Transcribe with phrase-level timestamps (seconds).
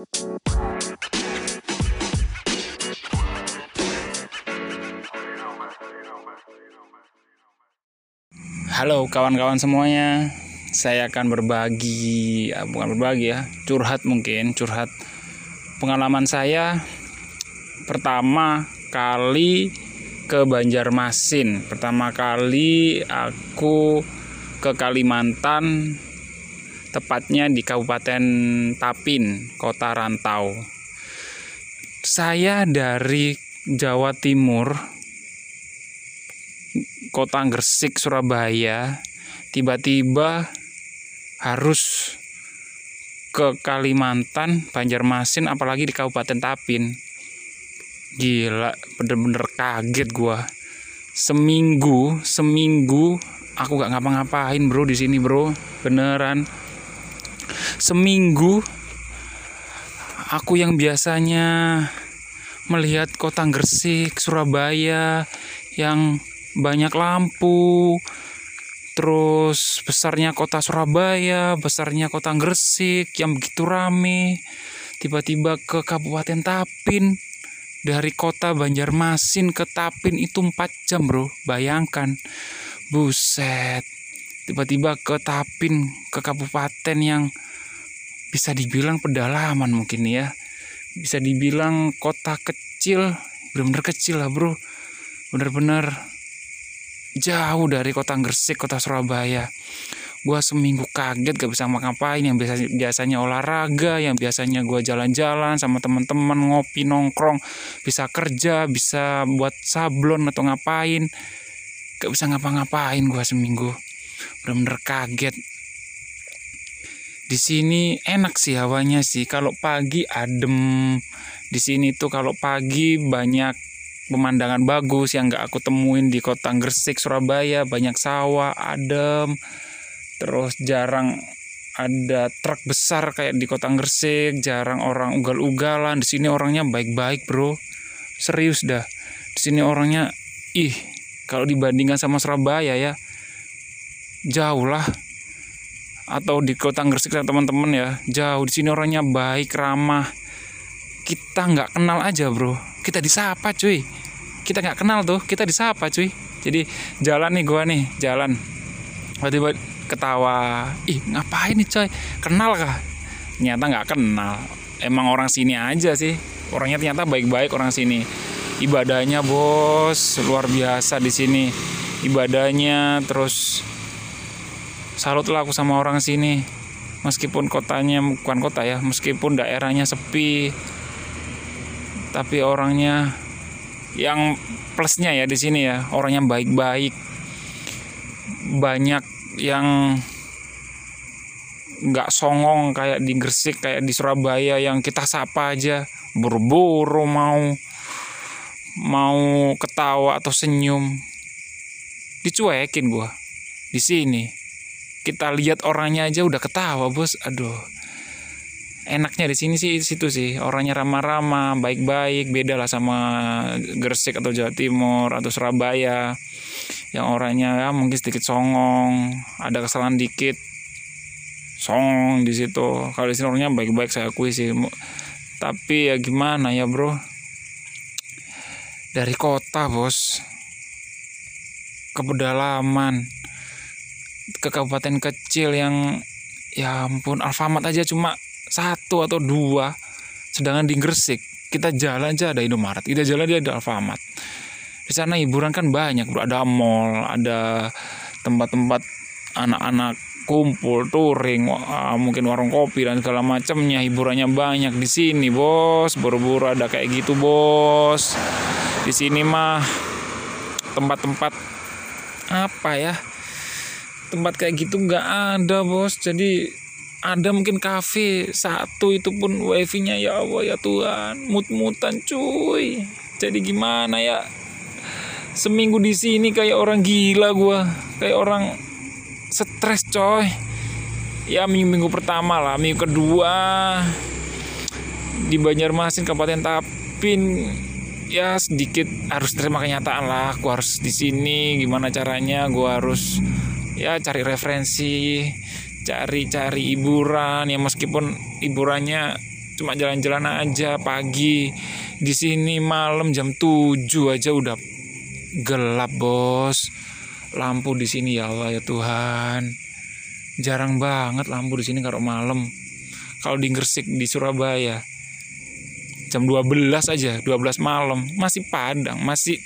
[0.00, 0.08] Halo
[9.12, 10.32] kawan-kawan semuanya,
[10.72, 14.88] saya akan berbagi, ya, bukan berbagi ya, curhat mungkin, curhat
[15.84, 16.80] pengalaman saya
[17.84, 19.68] pertama kali
[20.24, 21.68] ke Banjarmasin.
[21.68, 24.00] Pertama kali aku
[24.64, 25.92] ke Kalimantan,
[26.90, 28.24] tepatnya di Kabupaten
[28.76, 30.52] Tapin, Kota Rantau.
[32.02, 34.72] Saya dari Jawa Timur,
[37.10, 39.02] kota Gresik Surabaya
[39.50, 40.46] tiba-tiba
[41.42, 42.14] harus
[43.30, 46.90] ke Kalimantan Banjarmasin apalagi di Kabupaten Tapin.
[48.18, 50.42] Gila bener-bener kaget gua.
[51.14, 53.18] Seminggu seminggu
[53.54, 55.54] aku gak ngapa-ngapain bro di sini bro.
[55.82, 56.42] Beneran
[57.90, 58.62] seminggu
[60.30, 61.82] aku yang biasanya
[62.70, 65.26] melihat kota Gresik Surabaya
[65.74, 66.22] yang
[66.54, 67.98] banyak lampu
[68.94, 74.38] terus besarnya kota Surabaya besarnya kota Gresik yang begitu rame
[75.02, 77.18] tiba-tiba ke Kabupaten Tapin
[77.82, 80.52] dari kota Banjarmasin ke Tapin itu 4
[80.84, 81.32] jam bro.
[81.48, 82.12] Bayangkan.
[82.92, 83.80] Buset.
[84.44, 87.32] Tiba-tiba ke Tapin ke kabupaten yang
[88.30, 90.30] bisa dibilang pedalaman mungkin ya
[90.94, 93.14] bisa dibilang kota kecil
[93.54, 94.54] bener-bener kecil lah bro
[95.30, 95.90] bener-bener
[97.18, 99.50] jauh dari kota Gresik, kota Surabaya.
[100.20, 105.80] Gua seminggu kaget gak bisa ngapain yang biasa biasanya olahraga, yang biasanya gua jalan-jalan sama
[105.80, 107.40] teman-teman ngopi nongkrong,
[107.80, 111.08] bisa kerja, bisa buat sablon atau ngapain.
[112.04, 113.72] Gak bisa ngapa-ngapain gua seminggu.
[114.44, 115.34] Bener-bener kaget.
[117.30, 119.22] Di sini enak sih hawanya sih.
[119.22, 120.98] Kalau pagi adem.
[121.46, 123.54] Di sini tuh kalau pagi banyak
[124.10, 127.62] pemandangan bagus yang nggak aku temuin di kota Gresik Surabaya.
[127.62, 129.38] Banyak sawah adem.
[130.18, 131.22] Terus jarang
[131.78, 134.42] ada truk besar kayak di kota Gresik.
[134.42, 136.02] Jarang orang ugal-ugalan.
[136.02, 137.54] Di sini orangnya baik-baik bro.
[138.18, 138.82] Serius dah.
[139.38, 140.10] Di sini orangnya
[140.58, 140.74] ih
[141.30, 142.98] kalau dibandingkan sama Surabaya ya
[144.26, 144.82] jauh lah
[146.10, 148.42] atau di kota Gresik teman-teman ya jauh.
[148.42, 150.10] Di sini orangnya baik ramah.
[151.06, 152.58] Kita nggak kenal aja bro.
[152.82, 153.86] Kita disapa cuy.
[154.42, 156.10] Kita nggak kenal tuh kita disapa cuy.
[156.42, 156.66] Jadi
[156.98, 158.34] jalan nih gua nih jalan.
[159.22, 159.54] Tiba-tiba
[159.86, 161.86] ketawa ih ngapain nih coy?
[162.18, 162.82] Kenal kah?
[163.38, 164.34] Ternyata nggak kenal.
[164.82, 166.18] Emang orang sini aja sih.
[166.50, 168.02] Orangnya ternyata baik-baik orang sini.
[168.60, 171.44] Ibadahnya bos luar biasa di sini.
[172.04, 173.64] Ibadahnya terus
[175.00, 176.44] salut lah aku sama orang sini.
[177.00, 180.52] Meskipun kotanya bukan kota ya meskipun daerahnya sepi
[182.12, 183.16] tapi orangnya
[183.96, 184.36] yang
[184.76, 186.92] plusnya ya di sini ya orang yang baik-baik.
[188.60, 189.00] Banyak
[189.40, 189.96] yang
[191.80, 197.56] nggak songong kayak di Gresik kayak di Surabaya yang kita sapa aja buru-buru mau
[198.84, 200.92] mau ketawa atau senyum.
[202.20, 203.08] Dicuekin gua
[203.72, 204.39] di sini
[205.10, 207.18] kita lihat orangnya aja udah ketawa bos.
[207.26, 207.58] Aduh.
[208.86, 210.38] Enaknya di sini sih situ sih.
[210.38, 212.98] Orangnya ramah-ramah baik-baik beda lah sama
[213.58, 216.14] Gresik atau Jawa Timur atau Surabaya.
[216.94, 220.38] Yang orangnya ya mungkin sedikit songong ada kesalahan dikit
[221.58, 222.90] songong di situ.
[222.94, 224.54] Kalau di sini orangnya baik-baik saya akui sih.
[225.42, 226.94] Tapi ya gimana ya bro?
[228.94, 230.22] Dari kota bos.
[231.90, 233.20] Ke pedalaman
[234.38, 235.98] ke kabupaten kecil yang
[236.54, 238.14] ya ampun Alfamart aja cuma
[238.50, 239.74] satu atau dua.
[240.30, 241.18] Sedangkan di Gresik
[241.50, 242.86] kita jalan aja ada Indomaret.
[242.86, 243.98] Kita jalan dia ada Alfamart.
[244.86, 246.22] Di sana hiburan kan banyak bro.
[246.22, 247.70] Ada mall ada
[248.22, 248.82] tempat-tempat
[249.38, 249.94] anak-anak
[250.26, 251.50] kumpul touring
[251.98, 253.82] mungkin warung kopi dan segala macamnya.
[253.82, 255.98] Hiburannya banyak di sini bos.
[255.98, 258.14] Buru-buru ada kayak gitu bos.
[258.86, 259.62] Di sini mah
[260.74, 261.34] tempat-tempat
[262.30, 262.94] apa ya
[264.10, 265.06] tempat kayak gitu nggak
[265.38, 265.96] ada bos.
[265.96, 266.50] Jadi
[267.00, 271.30] ada mungkin kafe satu itu pun wifi-nya ya Allah ya Tuhan.
[271.32, 272.84] Mut-mutan cuy.
[273.16, 274.26] Jadi gimana ya?
[275.32, 277.64] Seminggu di sini kayak orang gila gua.
[277.96, 278.42] Kayak orang
[279.32, 280.28] stres coy.
[281.30, 283.32] Ya minggu minggu pertama lah minggu kedua.
[285.30, 287.48] Di Banjarmasin Kabupaten Tapin.
[288.10, 290.36] Ya sedikit harus terima kenyataan lah.
[290.36, 292.44] Gua harus di sini gimana caranya?
[292.50, 293.22] Gua harus
[293.80, 295.24] ya cari referensi
[295.80, 298.12] cari-cari hiburan ya meskipun
[298.44, 299.16] hiburannya
[299.56, 301.48] cuma jalan-jalan aja pagi
[302.00, 304.56] di sini malam jam 7 aja udah
[305.46, 306.72] gelap bos.
[307.36, 309.46] Lampu di sini ya Allah ya Tuhan.
[310.42, 312.42] Jarang banget lampu di sini kalau malam.
[313.20, 314.80] Kalau di Gresik di Surabaya
[316.10, 318.02] jam 12 aja 12 malam.
[318.18, 319.38] Masih padang masih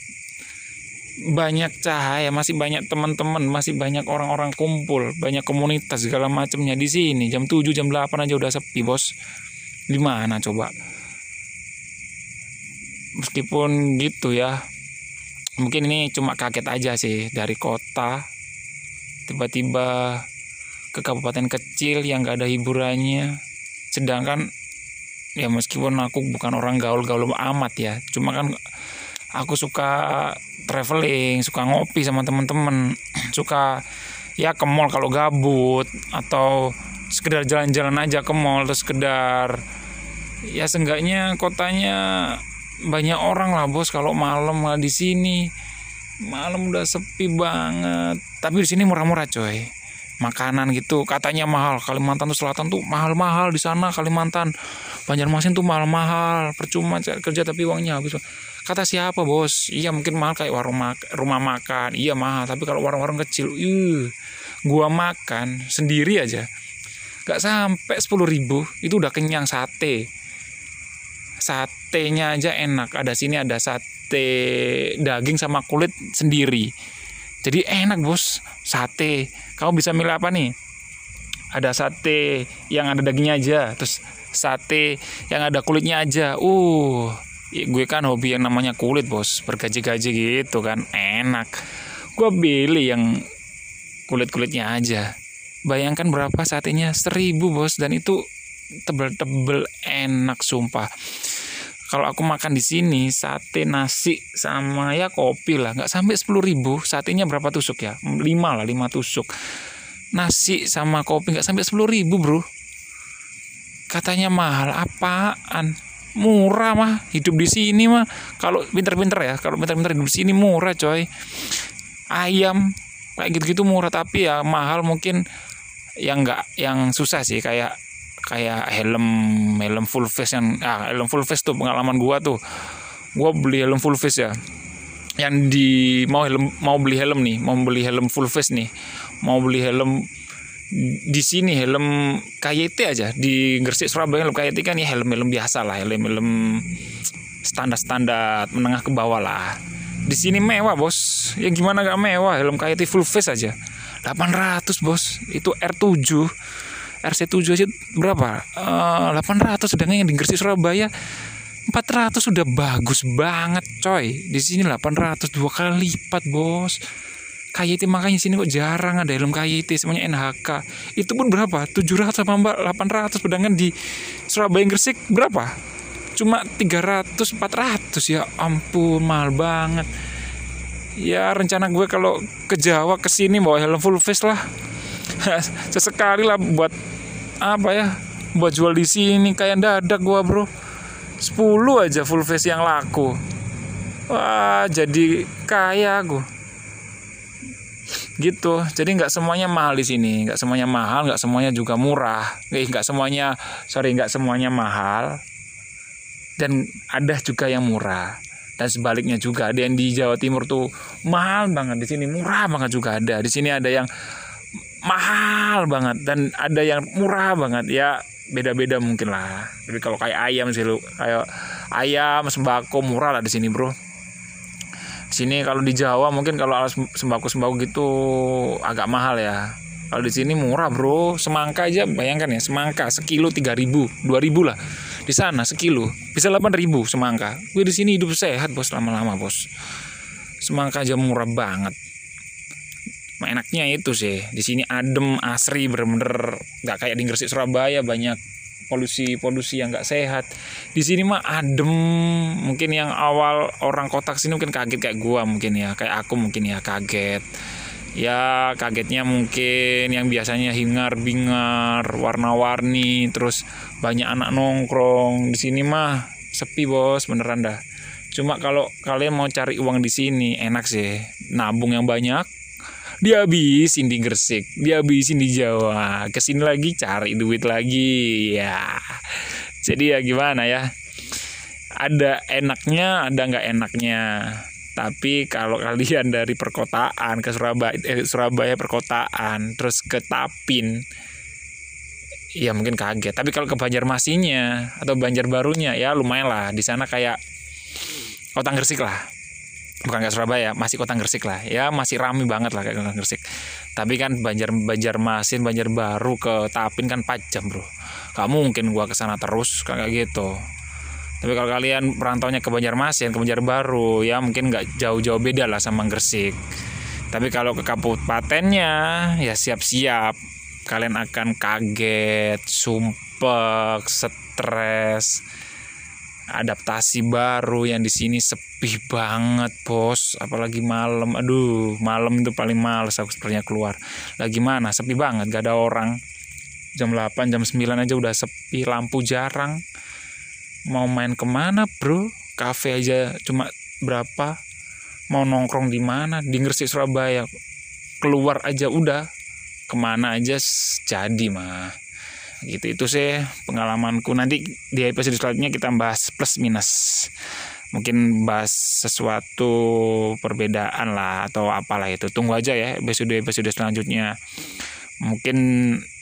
[1.15, 7.31] banyak cahaya, masih banyak teman-teman, masih banyak orang-orang kumpul, banyak komunitas segala macamnya di sini.
[7.31, 9.15] Jam 7, jam 8 aja udah sepi, Bos.
[9.87, 10.75] Di mana coba?
[13.15, 14.59] Meskipun gitu ya.
[15.55, 18.27] Mungkin ini cuma kaget aja sih dari kota
[19.31, 20.19] tiba-tiba
[20.91, 23.39] ke kabupaten kecil yang gak ada hiburannya.
[23.95, 24.51] Sedangkan
[25.39, 28.55] ya meskipun aku bukan orang gaul-gaul amat ya, cuma kan
[29.35, 30.33] aku suka
[30.65, 32.95] traveling suka ngopi sama teman-teman
[33.37, 33.83] suka
[34.39, 36.71] ya ke mall kalau gabut atau
[37.13, 39.61] sekedar jalan-jalan aja ke mall atau sekedar
[40.49, 41.99] ya seenggaknya kotanya
[42.83, 43.95] banyak orang lah bos.
[43.95, 45.47] Kalau malam malah di sini
[46.27, 48.19] malam udah sepi banget.
[48.43, 49.63] Tapi di sini murah-murah coy.
[50.23, 51.79] Makanan gitu katanya mahal.
[51.79, 54.51] Kalimantan tuh Selatan tuh mahal-mahal di sana Kalimantan.
[55.07, 56.55] Banjarmasin tuh mahal-mahal.
[56.59, 58.19] Percuma kerja tapi uangnya habis
[58.65, 59.69] kata siapa bos?
[59.69, 61.93] Iya mungkin mahal kayak warung mak rumah makan.
[61.93, 62.49] Iya mahal.
[62.49, 64.09] Tapi kalau warung-warung kecil uh
[64.65, 66.49] gua makan sendiri aja.
[67.29, 70.09] Gak sampai sepuluh ribu itu udah kenyang sate.
[71.37, 72.97] Satenya aja enak.
[72.97, 76.73] Ada sini ada sate daging sama kulit sendiri.
[77.45, 78.41] Jadi enak bos.
[78.65, 79.29] Sate.
[79.61, 80.57] Kamu bisa milih apa nih?
[81.53, 84.01] Ada sate yang ada dagingnya aja terus
[84.35, 84.97] sate
[85.29, 86.41] yang ada kulitnya aja.
[86.41, 87.13] Uh
[87.55, 89.47] gue kan hobi yang namanya kulit bos.
[89.47, 90.83] Bergaji-gaji gitu kan.
[90.91, 91.47] Enak.
[92.19, 93.03] Gue pilih yang
[94.11, 95.15] kulit-kulitnya aja.
[95.63, 97.79] Bayangkan berapa satenya seribu bos.
[97.79, 98.27] Dan itu
[98.83, 100.91] tebel-tebel enak sumpah.
[101.95, 105.79] Kalau aku makan di sini sate nasi sama ya kopi lah.
[105.79, 106.83] Nggak sampai sepuluh ribu.
[106.83, 107.95] Satenya berapa tusuk ya?
[108.03, 109.31] Lima lah lima tusuk.
[110.11, 112.43] Nasi sama kopi nggak sampai sepuluh ribu bro.
[113.87, 114.75] Katanya mahal.
[114.75, 115.79] Apaan
[116.15, 116.93] murah mah.
[117.11, 118.07] Hidup di sini mah.
[118.39, 121.07] Kalau pinter-pinter ya kalau pinter-pinter hidup di sini murah coy.
[122.11, 122.71] Ayam
[123.15, 125.27] kayak gitu-gitu murah tapi ya mahal mungkin.
[125.95, 127.79] Yang enggak yang susah sih kayak
[128.25, 129.07] kayak helm
[129.61, 132.39] helm full face yang ah helm full face tuh pengalaman gua tuh.
[133.15, 134.31] Gua beli helm full face ya.
[135.15, 135.69] Yang di
[136.11, 138.67] mau helm mau beli helm nih mau beli helm full face nih.
[139.23, 140.03] Mau beli helm
[141.07, 145.79] di sini helm KYT aja di Gresik Surabaya helm KYT kan ya helm-helm biasa lah
[145.79, 146.59] helm-helm
[147.47, 149.55] standar-standar menengah ke bawah lah.
[150.05, 151.31] Di sini mewah bos.
[151.39, 153.55] Ya gimana gak mewah helm KYT full face aja.
[154.03, 155.23] 800 bos.
[155.31, 156.27] Itu R7
[157.05, 158.43] RC7 aja berapa?
[158.59, 160.89] Uh, 800 sedangkan yang di Gresik Surabaya
[161.71, 164.11] 400 sudah bagus banget coy.
[164.11, 166.83] Di sini 800 dua kali lipat bos
[167.55, 170.67] KYT makanya sini kok jarang ada helm KYT semuanya NHK
[170.99, 171.71] itu pun berapa?
[171.71, 172.57] 700 apa mbak?
[173.15, 173.71] 800 sedangkan di
[174.27, 175.55] Surabaya Gresik berapa?
[176.19, 179.87] Cuma 300 400 ya ampun mahal banget.
[180.99, 182.19] Ya rencana gue kalau
[182.51, 184.39] ke Jawa ke sini bawa helm full face lah.
[185.71, 186.75] Sesekali lah buat
[187.39, 187.87] apa ya?
[188.35, 190.51] Buat jual di sini kayak dadak gue bro.
[191.23, 191.39] 10
[191.87, 193.15] aja full face yang laku.
[194.11, 196.34] Wah jadi kaya gue
[198.19, 198.63] gitu.
[198.63, 200.29] Jadi nggak semuanya mahal di sini.
[200.29, 202.25] Nggak semuanya mahal nggak semuanya juga murah.
[202.55, 203.35] Eh nggak semuanya
[203.67, 205.19] sorry nggak semuanya mahal.
[206.39, 208.19] Dan ada juga yang murah.
[208.55, 210.71] Dan sebaliknya juga ada yang di Jawa Timur tuh
[211.07, 212.05] mahal banget di sini.
[212.07, 213.19] Murah banget juga ada.
[213.19, 213.87] Di sini ada yang
[214.85, 217.67] mahal banget dan ada yang murah banget.
[217.71, 217.99] Ya
[218.31, 219.51] beda-beda mungkin lah.
[219.67, 221.27] Tapi kalau kayak ayam sih lu kayak
[221.75, 223.94] ayam sembako murah lah di sini bro
[225.15, 227.87] sini kalau di Jawa mungkin kalau alas sembako sembako gitu
[228.59, 229.55] agak mahal ya.
[229.87, 231.15] Kalau di sini murah bro.
[231.15, 234.11] Semangka aja bayangkan ya semangka sekilo 3000 2000
[234.43, 234.59] lah.
[235.07, 237.39] Di sana sekilo bisa 8000 semangka.
[237.55, 239.47] Gue di sini hidup sehat bos lama-lama bos.
[240.43, 241.79] Semangka aja murah banget.
[243.25, 248.34] Enaknya itu sih di sini adem asri bener-bener nggak kayak di Gresik Surabaya banyak
[248.67, 250.25] polusi-polusi yang nggak sehat.
[250.73, 251.71] Di sini mah adem.
[252.45, 256.45] Mungkin yang awal orang kota sini mungkin kaget kayak gua mungkin ya, kayak aku mungkin
[256.45, 257.25] ya kaget.
[257.95, 263.47] Ya kagetnya mungkin yang biasanya hingar-bingar, warna-warni, terus
[263.79, 265.31] banyak anak nongkrong.
[265.31, 267.63] Di sini mah sepi bos, beneran dah.
[268.15, 271.03] Cuma kalau kalian mau cari uang di sini enak sih,
[271.35, 272.27] nabung yang banyak,
[273.01, 276.07] dihabisin di Gresik dihabisin di Jawa.
[276.11, 278.79] Ke sini lagi cari duit lagi ya.
[279.65, 280.69] Jadi ya gimana ya?
[281.75, 284.01] Ada enaknya ada nggak enaknya.
[284.75, 290.83] Tapi kalau kalian dari perkotaan ke Surabaya eh, Surabaya perkotaan terus ke Tapin
[292.35, 293.15] ya mungkin kaget.
[293.15, 296.51] Tapi kalau ke Banjarmasinya atau Banjarbarunya ya lumayan lah.
[296.51, 297.23] Di sana kayak
[298.35, 299.14] kota Gresik lah
[299.83, 301.43] bukan kayak Surabaya masih kota Gresik lah.
[301.43, 303.19] Ya masih rame banget lah kayak kota Gresik.
[303.75, 307.67] Tapi kan Banjar Banjarmasin Banjarbaru ke Tapin kan 4 jam bro.
[308.15, 310.39] Gak mungkin gua ke sana terus kayak gitu.
[311.19, 315.89] Tapi kalau kalian perantaunya ke Banjarmasin ke Banjarbaru ya mungkin nggak jauh-jauh beda lah sama
[315.91, 316.37] Gresik.
[317.11, 318.73] Tapi kalau ke kabupatennya
[319.19, 320.15] ya siap-siap.
[320.65, 325.21] Kalian akan kaget, sumpek, stres,
[326.31, 330.17] adaptasi baru yang di sini sepi banget bos.
[330.17, 331.17] Apalagi malam.
[331.19, 333.77] Aduh malam itu paling males aku sepertinya keluar.
[334.17, 335.97] Lagi mana sepi banget gak ada orang.
[336.75, 337.55] Jam 8 jam 9
[337.85, 339.61] aja udah sepi lampu jarang.
[340.71, 342.09] Mau main ke mana bro?
[342.35, 343.47] Kafe aja cuma
[343.85, 344.41] berapa?
[345.13, 346.25] Mau nongkrong di mana?
[346.25, 347.23] Di Gresik Surabaya.
[348.03, 349.07] Keluar aja udah.
[349.71, 350.37] Ke mana aja
[350.85, 351.84] jadi mah
[352.47, 354.13] gitu itu sih pengalamanku.
[354.13, 356.71] Nanti di episode selanjutnya kita bahas plus minus.
[357.75, 359.51] Mungkin bahas sesuatu
[360.23, 362.07] perbedaan lah atau apalah itu.
[362.13, 364.15] Tunggu aja ya episode episode selanjutnya.
[365.03, 365.37] Mungkin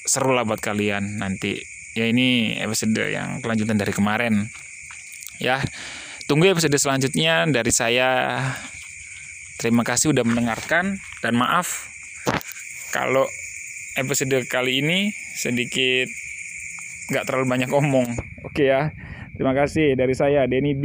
[0.05, 1.63] seru lah buat kalian nanti.
[1.97, 4.53] Ya ini episode yang kelanjutan dari kemarin.
[5.41, 5.65] Ya
[6.29, 8.41] tunggu episode selanjutnya dari saya.
[9.57, 11.87] Terima kasih udah mendengarkan dan maaf
[12.93, 13.25] kalau
[13.97, 16.09] episode kali ini sedikit
[17.13, 18.09] nggak terlalu banyak omong.
[18.49, 18.91] Oke ya.
[19.37, 20.85] Terima kasih dari saya Denny B.